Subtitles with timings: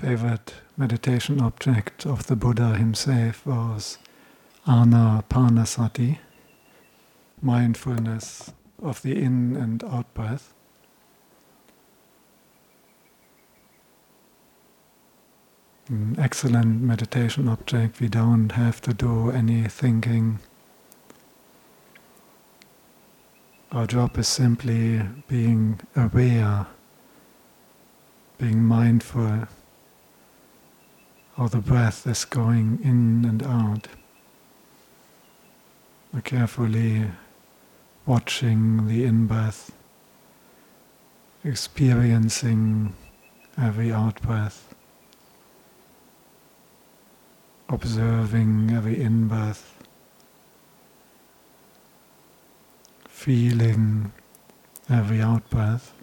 [0.00, 3.98] favorite meditation object of the Buddha himself was
[4.66, 6.16] anapanasati,
[7.42, 8.50] mindfulness
[8.82, 10.54] of the in and out breath.
[15.88, 20.38] An excellent meditation object, we don't have to do any thinking.
[23.70, 26.68] Our job is simply being aware,
[28.38, 29.46] being mindful
[31.40, 33.88] how the breath is going in and out.
[36.22, 37.06] Carefully
[38.04, 39.72] watching the in breath,
[41.42, 42.92] experiencing
[43.56, 44.74] every out breath,
[47.70, 49.82] observing every in breath,
[53.08, 54.12] feeling
[54.90, 55.99] every out breath.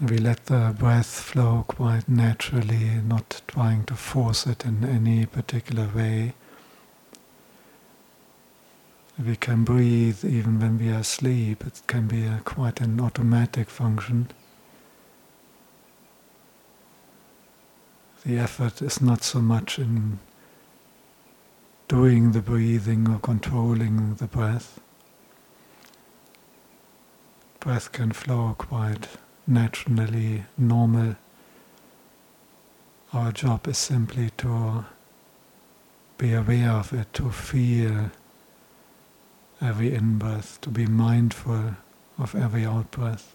[0.00, 5.88] We let the breath flow quite naturally, not trying to force it in any particular
[5.88, 6.34] way.
[9.18, 11.66] We can breathe even when we are asleep.
[11.66, 14.28] It can be a, quite an automatic function.
[18.26, 20.18] The effort is not so much in
[21.88, 24.78] doing the breathing or controlling the breath.
[27.60, 29.08] Breath can flow quite
[29.46, 31.16] naturally normal.
[33.12, 34.84] Our job is simply to
[36.18, 38.10] be aware of it, to feel
[39.60, 41.76] every in breath, to be mindful
[42.18, 43.34] of every out breath.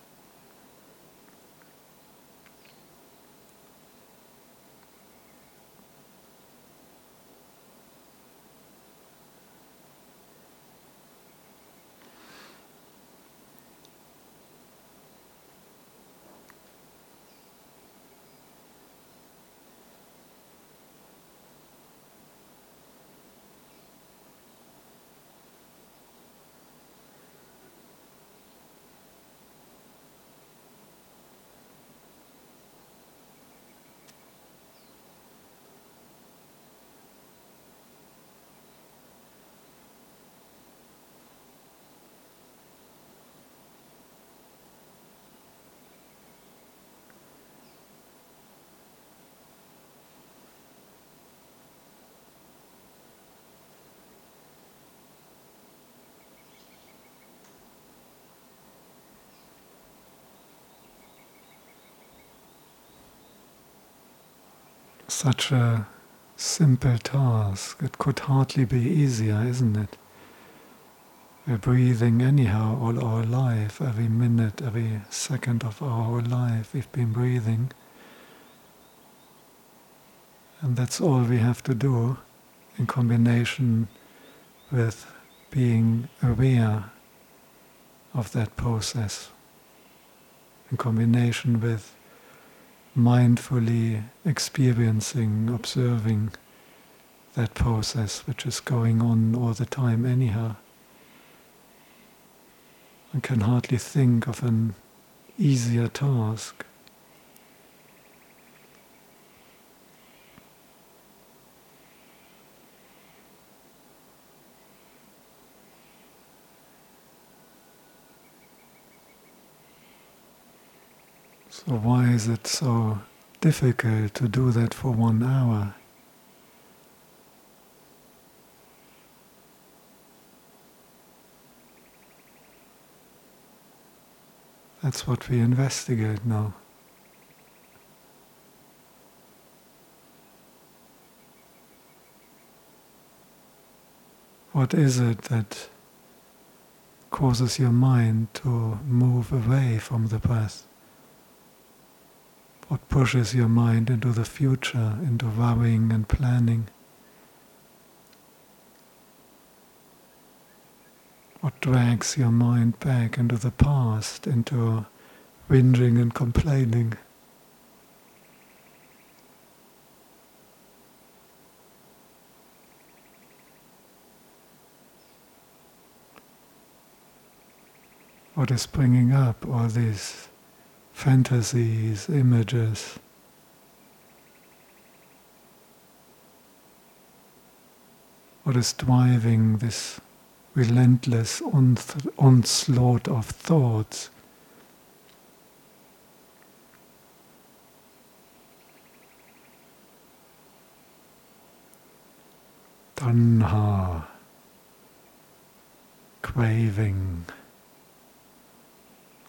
[65.11, 65.87] Such a
[66.37, 67.83] simple task.
[67.83, 69.97] It could hardly be easier, isn't it?
[71.45, 76.91] We're breathing anyhow all our life, every minute, every second of our whole life, we've
[76.91, 77.71] been breathing.
[80.61, 82.17] And that's all we have to do
[82.77, 83.87] in combination
[84.71, 85.11] with
[85.49, 86.91] being aware
[88.13, 89.29] of that process,
[90.69, 91.95] in combination with
[92.97, 96.31] mindfully experiencing, observing
[97.33, 100.55] that process which is going on all the time, anyhow.
[103.13, 104.75] I can hardly think of an
[105.37, 106.65] easier task.
[121.77, 122.99] Why is it so
[123.39, 125.73] difficult to do that for one hour?
[134.83, 136.55] That's what we investigate now.
[144.51, 145.69] What is it that
[147.11, 148.49] causes your mind to
[148.85, 150.67] move away from the breath?
[152.71, 156.69] what pushes your mind into the future, into worrying and planning.
[161.41, 164.85] What drags your mind back into the past, into
[165.49, 166.93] whinging and complaining.
[178.33, 180.30] What is bringing up all this?
[181.01, 182.99] Fantasies, images.
[188.43, 189.99] What is driving this
[190.53, 191.41] relentless
[192.19, 194.11] onslaught of thoughts?
[202.95, 204.05] Tanha,
[206.21, 207.25] craving,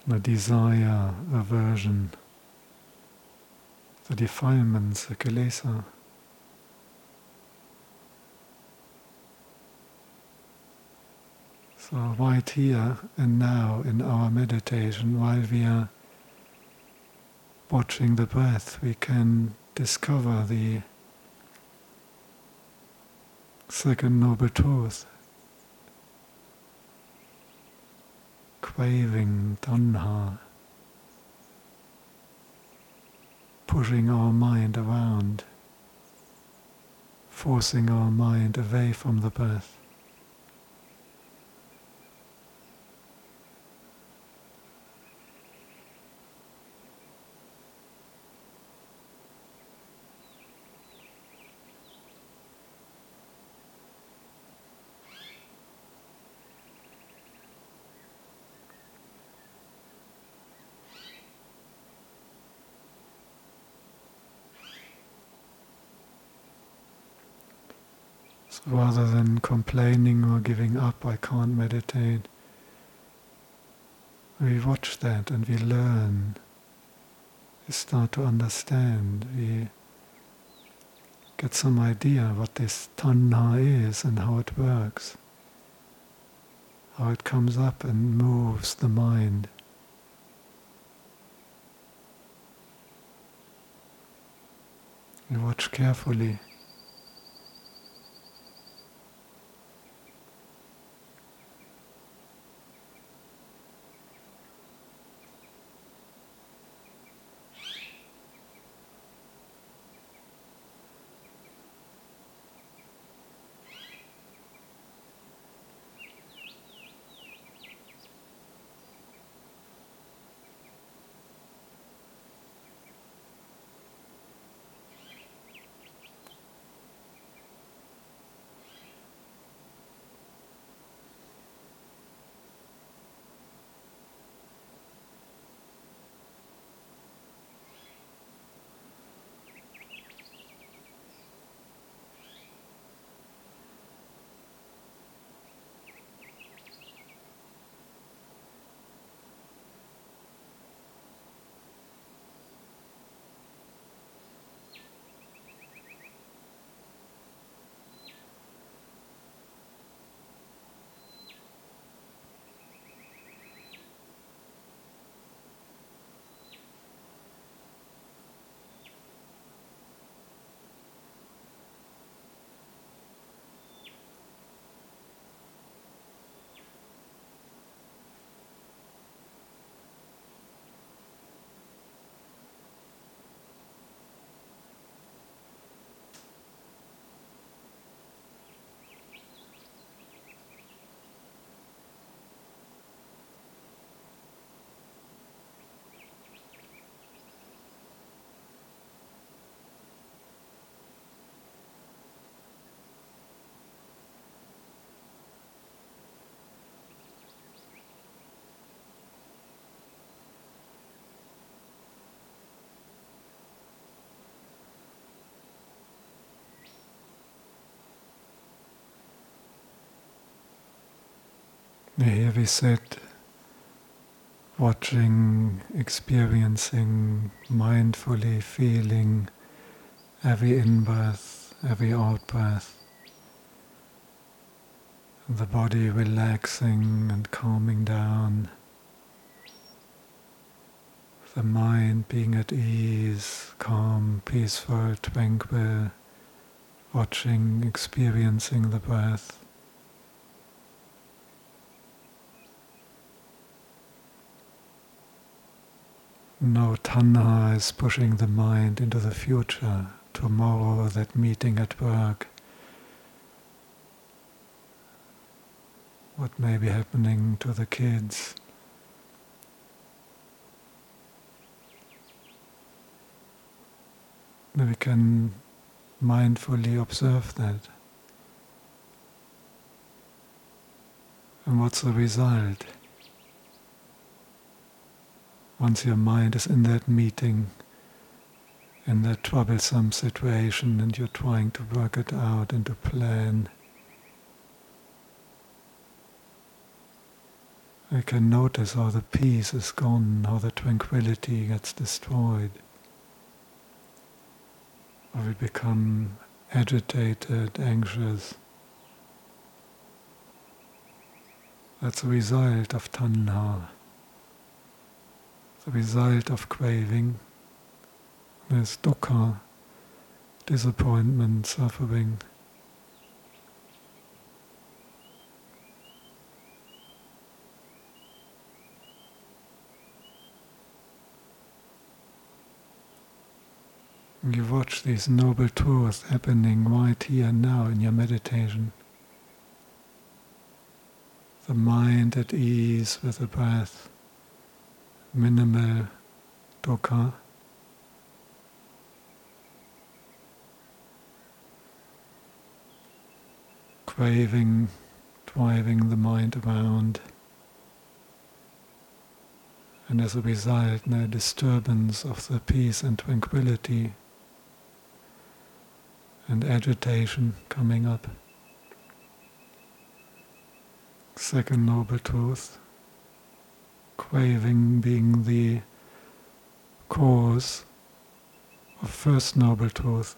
[0.05, 2.11] the desire, aversion,
[4.09, 5.85] the defilements, the kilesa.
[11.77, 15.89] So right here and now in our meditation, while we are
[17.69, 20.81] watching the breath, we can discover the
[23.69, 25.05] Second Noble Truth.
[28.75, 30.39] Craving, tanha,
[33.67, 35.43] pushing our mind around,
[37.29, 39.77] forcing our mind away from the breath.
[68.53, 72.27] So rather than complaining or giving up, I can't meditate,
[74.39, 76.35] we watch that and we learn.
[77.67, 79.25] We start to understand.
[79.35, 79.69] We
[81.37, 83.57] get some idea what this tanha
[83.89, 85.17] is and how it works,
[86.99, 89.47] how it comes up and moves the mind.
[95.31, 96.37] We watch carefully.
[222.01, 222.97] Here we sit
[224.57, 229.29] watching, experiencing, mindfully feeling
[230.23, 232.81] every in breath, every out breath,
[235.29, 238.49] the body relaxing and calming down,
[241.35, 245.91] the mind being at ease, calm, peaceful, tranquil,
[246.91, 249.42] watching, experiencing the breath.
[256.45, 262.27] No tanha is pushing the mind into the future, tomorrow, that meeting at work,
[266.17, 268.35] what may be happening to the kids.
[274.53, 275.31] We can
[276.03, 277.69] mindfully observe that.
[281.45, 282.65] And what's the result?
[285.59, 287.47] Once your mind is in that meeting,
[288.85, 293.47] in that troublesome situation, and you're trying to work it out and to plan,
[297.91, 302.51] you can notice how the peace is gone, how the tranquility gets destroyed.
[305.15, 306.17] Or we become
[306.51, 308.33] agitated, anxious.
[311.81, 313.67] That's a result of tanha,
[315.65, 317.19] the result of craving.
[318.49, 319.39] There's dukkha,
[320.45, 322.17] disappointment, suffering.
[334.29, 338.71] You watch these noble truths happening right here and now in your meditation.
[341.47, 343.89] The mind at ease with the breath,
[345.13, 345.85] minimal uh,
[346.61, 347.13] dukkha.
[353.85, 354.69] Craving,
[355.25, 356.99] driving the mind around
[359.93, 363.93] and as a result, no disturbance of the peace and tranquility
[366.27, 368.07] and agitation coming up.
[371.15, 372.57] Second noble truth,
[373.97, 375.61] craving being the
[376.89, 377.65] cause
[378.81, 380.15] of first noble truth,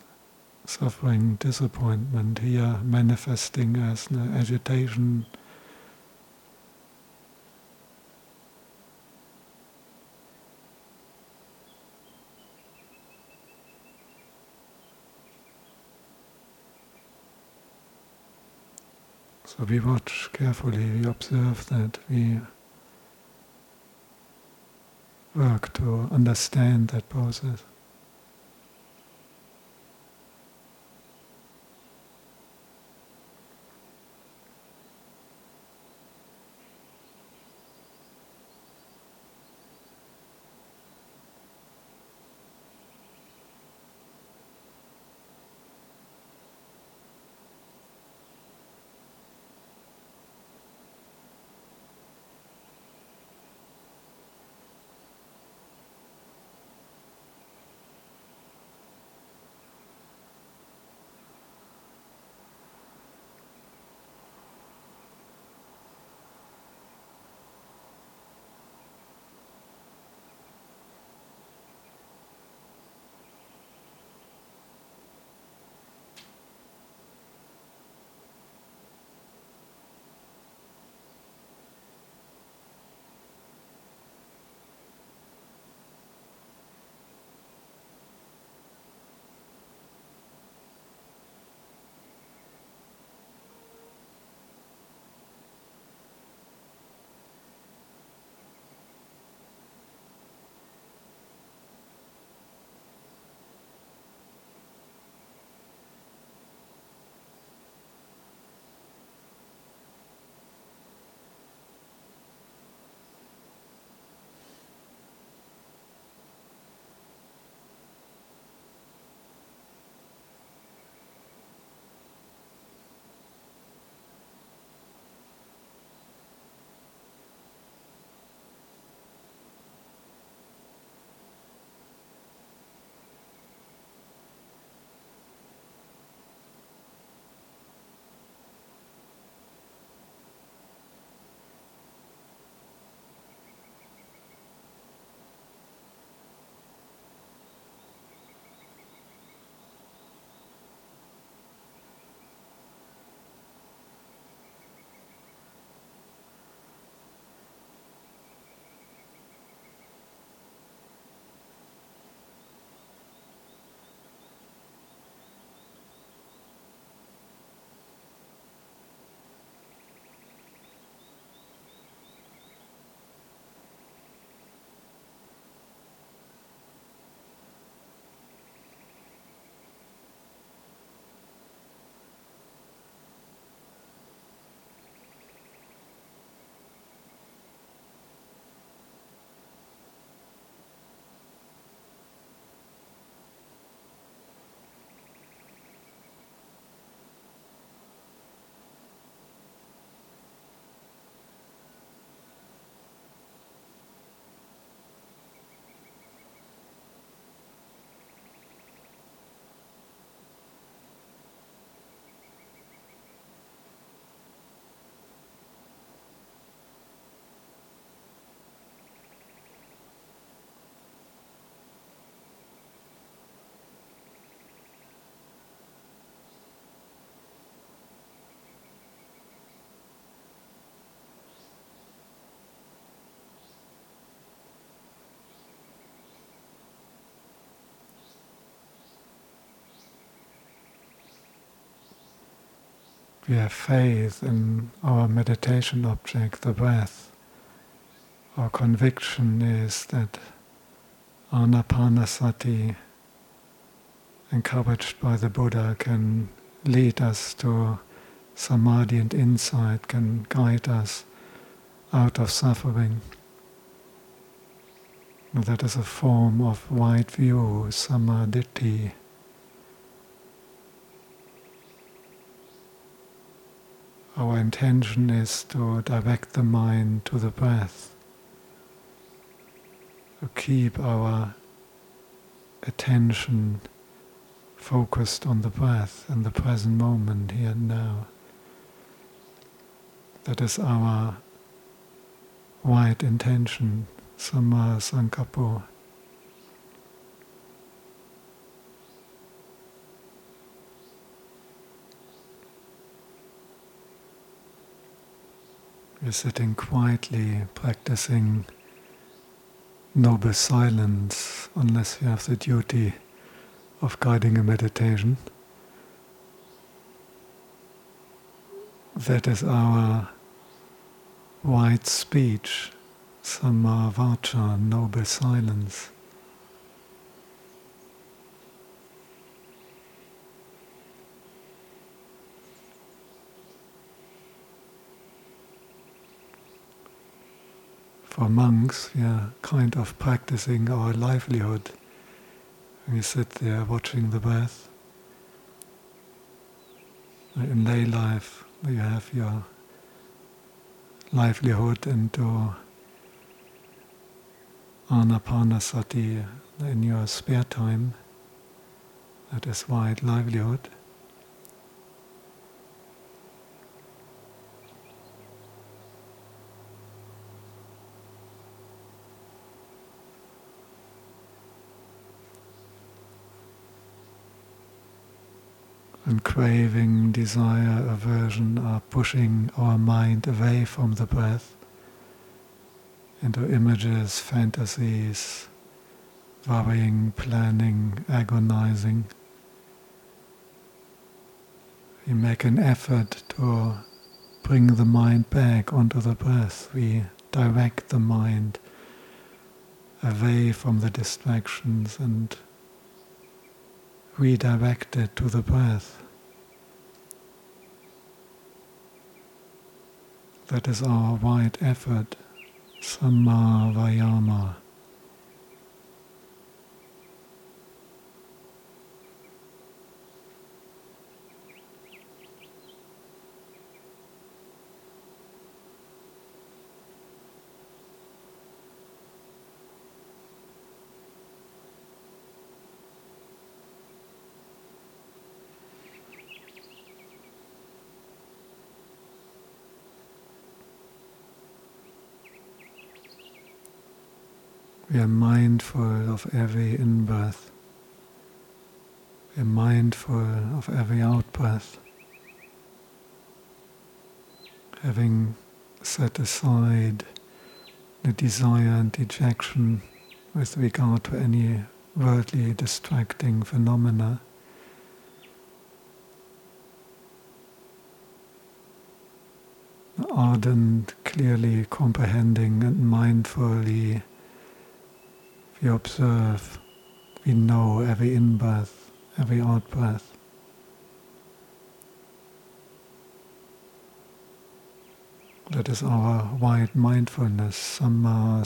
[0.65, 5.25] suffering, disappointment, here manifesting as an agitation,
[19.57, 22.41] So we watch carefully, we observe that, we
[25.35, 27.63] work to understand that process.
[243.27, 247.11] We have faith in our meditation object, the breath.
[248.37, 250.19] Our conviction is that
[251.33, 252.75] Anapanasati,
[254.31, 256.29] encouraged by the Buddha, can
[256.65, 257.79] lead us to
[258.35, 261.05] samadhi and insight, can guide us
[261.91, 263.01] out of suffering.
[265.33, 268.91] That is a form of wide view, samma ditthi.
[274.17, 277.93] Our intention is to direct the mind to the breath,
[280.21, 281.35] to keep our
[282.63, 283.59] attention
[284.55, 288.07] focused on the breath and the present moment here and now.
[290.23, 291.17] That is our
[292.63, 295.63] wide intention, Samma Sankappo.
[306.05, 308.45] We're sitting quietly, practicing
[309.95, 312.93] noble silence, unless you have the duty
[313.81, 315.17] of guiding a meditation.
[318.95, 320.09] That is our
[321.41, 322.71] white speech,
[323.23, 325.89] samma vacha, noble silence.
[338.15, 341.71] For monks, are kind of practicing our livelihood.
[342.89, 344.69] We sit there watching the birth.
[347.35, 349.43] In lay life, you have your
[351.11, 352.53] livelihood into
[354.89, 356.25] anapanasati
[356.61, 357.95] in your spare time.
[359.33, 360.69] That is wide livelihood.
[376.05, 381.55] And craving, desire, aversion are pushing our mind away from the breath
[383.21, 385.47] into images, fantasies,
[386.47, 389.05] worrying, planning, agonizing.
[392.05, 393.77] We make an effort to
[394.43, 396.69] bring the mind back onto the breath.
[396.71, 398.59] We direct the mind
[400.03, 402.37] away from the distractions and
[404.17, 406.01] redirect it to the breath.
[410.47, 412.15] That is our wide effort,
[412.81, 414.55] Samma Vayama.
[444.91, 447.51] We are mindful of every in breath.
[449.37, 451.77] Are mindful of every out breath.
[454.81, 455.35] Having
[455.81, 457.03] set aside
[458.03, 459.81] the desire and dejection
[460.33, 461.65] with regard to any
[461.97, 464.21] worldly distracting phenomena.
[470.11, 474.01] Ardent, clearly comprehending and mindfully
[475.65, 476.59] we observe,
[477.25, 480.15] we know every in breath, every out breath.
[485.49, 488.45] That is our wide mindfulness, samma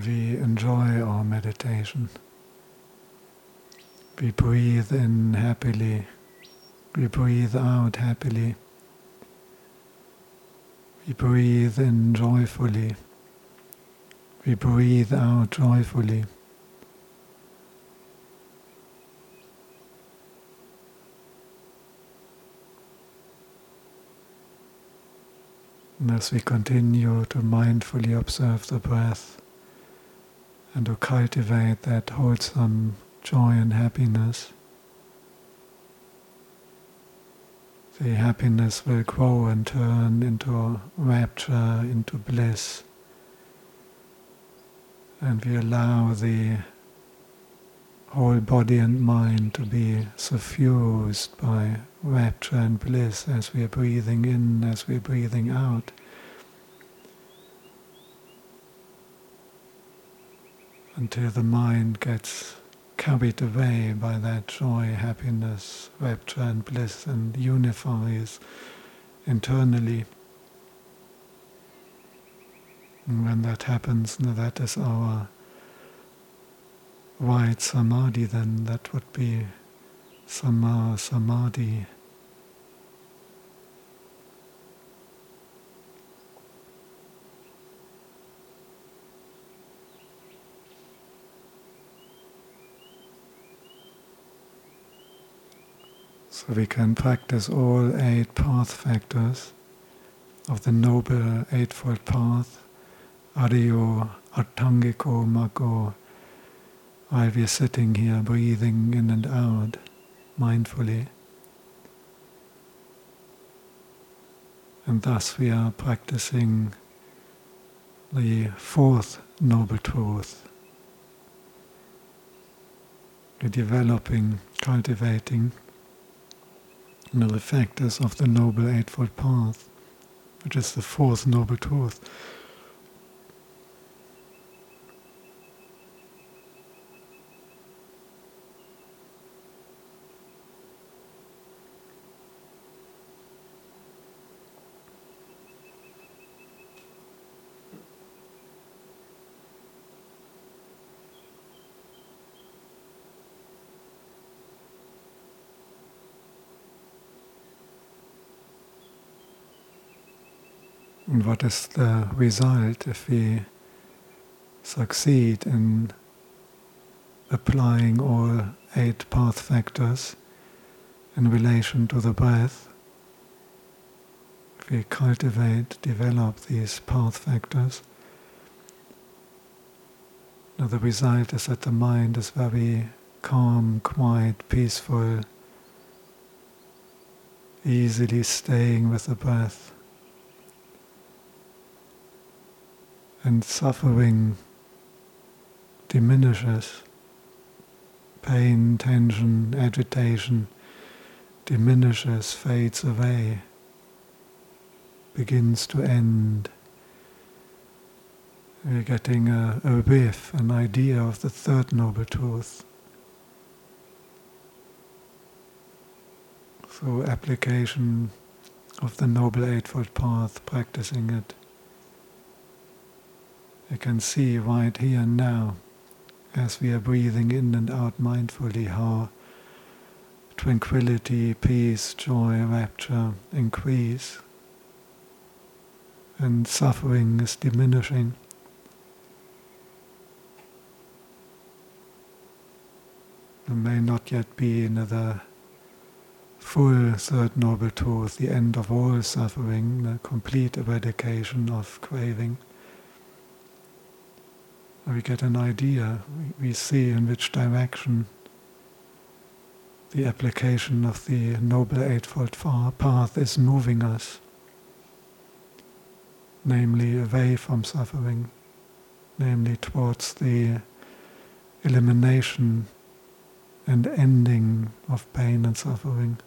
[0.00, 2.08] we enjoy our meditation.
[4.20, 6.06] We breathe in happily,
[6.96, 8.54] we breathe out happily,
[11.06, 12.94] we breathe in joyfully,
[14.46, 16.24] we breathe out joyfully.
[26.00, 29.40] And as we continue to mindfully observe the breath
[30.74, 34.52] and to cultivate that wholesome joy and happiness,
[38.00, 42.82] the happiness will grow and turn into rapture, into bliss.
[45.20, 46.58] And we allow the
[48.08, 54.24] whole body and mind to be suffused by rapture and bliss as we are breathing
[54.24, 55.92] in, as we are breathing out.
[60.96, 62.54] Until the mind gets
[62.96, 68.38] carried away by that joy, happiness, rapture, and bliss and unifies
[69.26, 70.04] internally.
[73.06, 75.28] And when that happens, that is our
[77.18, 79.46] right samadhi, then that would be
[80.28, 81.86] samma samadhi.
[96.46, 99.54] So we can practice all eight path factors
[100.46, 102.62] of the Noble Eightfold Path,
[103.34, 105.94] Ariyo, Atthangiko, Maggo,
[107.08, 109.78] while we are sitting here breathing in and out
[110.38, 111.06] mindfully.
[114.84, 116.74] And thus we are practicing
[118.12, 120.46] the fourth noble truth.
[123.40, 125.52] We're developing, cultivating
[127.20, 129.68] the factors of the Noble Eightfold Path,
[130.42, 132.00] which is the fourth noble truth.
[161.24, 163.46] And what is the result if we
[164.62, 165.90] succeed in
[167.30, 170.16] applying all eight path factors
[171.16, 172.68] in relation to the breath?
[174.58, 177.80] If we cultivate, develop these path factors,
[180.58, 182.90] now the result is that the mind is very
[183.22, 185.20] calm, quiet, peaceful,
[187.64, 189.73] easily staying with the breath.
[193.24, 194.36] And suffering
[195.88, 196.82] diminishes.
[198.22, 200.46] Pain, tension, agitation
[201.44, 203.40] diminishes, fades away,
[205.14, 206.48] begins to end.
[208.64, 212.64] We're getting a, a whiff, an idea of the third noble truth.
[216.66, 218.10] Through application
[218.82, 221.34] of the Noble Eightfold Path, practicing it.
[223.74, 225.56] You can see right here and now,
[226.36, 229.08] as we are breathing in and out mindfully, how
[230.36, 234.20] tranquility, peace, joy, rapture increase,
[236.18, 238.14] and suffering is diminishing.
[243.48, 245.22] There may not yet be another
[246.38, 252.38] full Third Noble Truth, the end of all suffering, the complete eradication of craving
[254.86, 256.02] we get an idea,
[256.40, 258.06] we see in which direction
[259.92, 262.32] the application of the Noble Eightfold
[262.78, 264.20] Path is moving us,
[266.44, 268.30] namely away from suffering,
[269.18, 270.60] namely towards the
[271.62, 272.66] elimination
[273.66, 276.18] and ending of pain and suffering.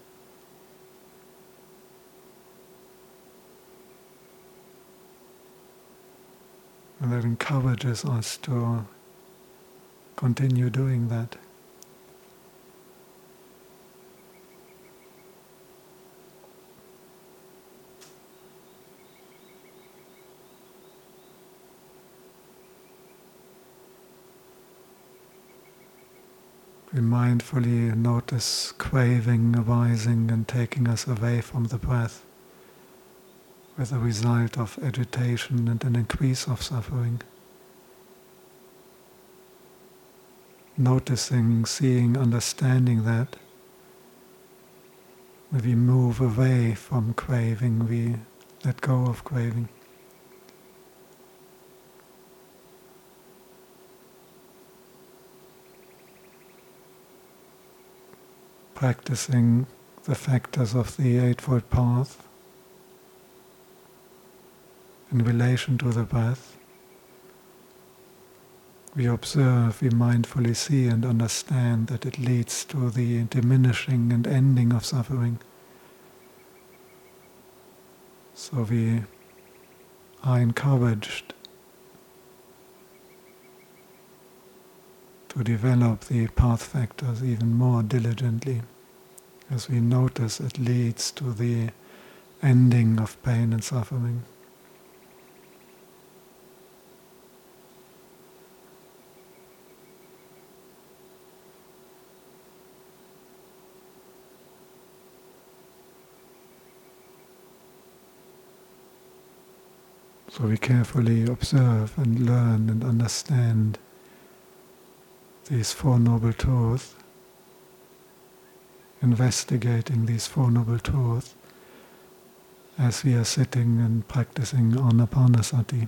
[6.99, 8.85] And that encourages us to
[10.15, 11.35] continue doing that.
[26.93, 32.23] We mindfully notice craving arising and taking us away from the breath
[33.77, 37.21] with a result of agitation and an increase of suffering.
[40.77, 43.35] noticing, seeing, understanding that,
[45.49, 48.15] when we move away from craving, we
[48.63, 49.69] let go of craving.
[58.75, 59.65] Practicing
[60.03, 62.26] the factors of the Eightfold Path
[65.11, 66.57] in relation to the breath.
[68.95, 74.73] We observe, we mindfully see and understand that it leads to the diminishing and ending
[74.73, 75.39] of suffering.
[78.33, 79.03] So we
[80.23, 81.33] are encouraged
[85.29, 88.63] to develop the path factors even more diligently
[89.51, 91.69] as we notice it leads to the
[92.41, 94.23] ending of pain and suffering.
[110.29, 113.79] So we carefully observe and learn and understand
[115.49, 116.95] these Four Noble Truths
[119.01, 121.35] investigating these Four Noble Truths
[122.77, 125.87] as we are sitting and practicing Anapanasati.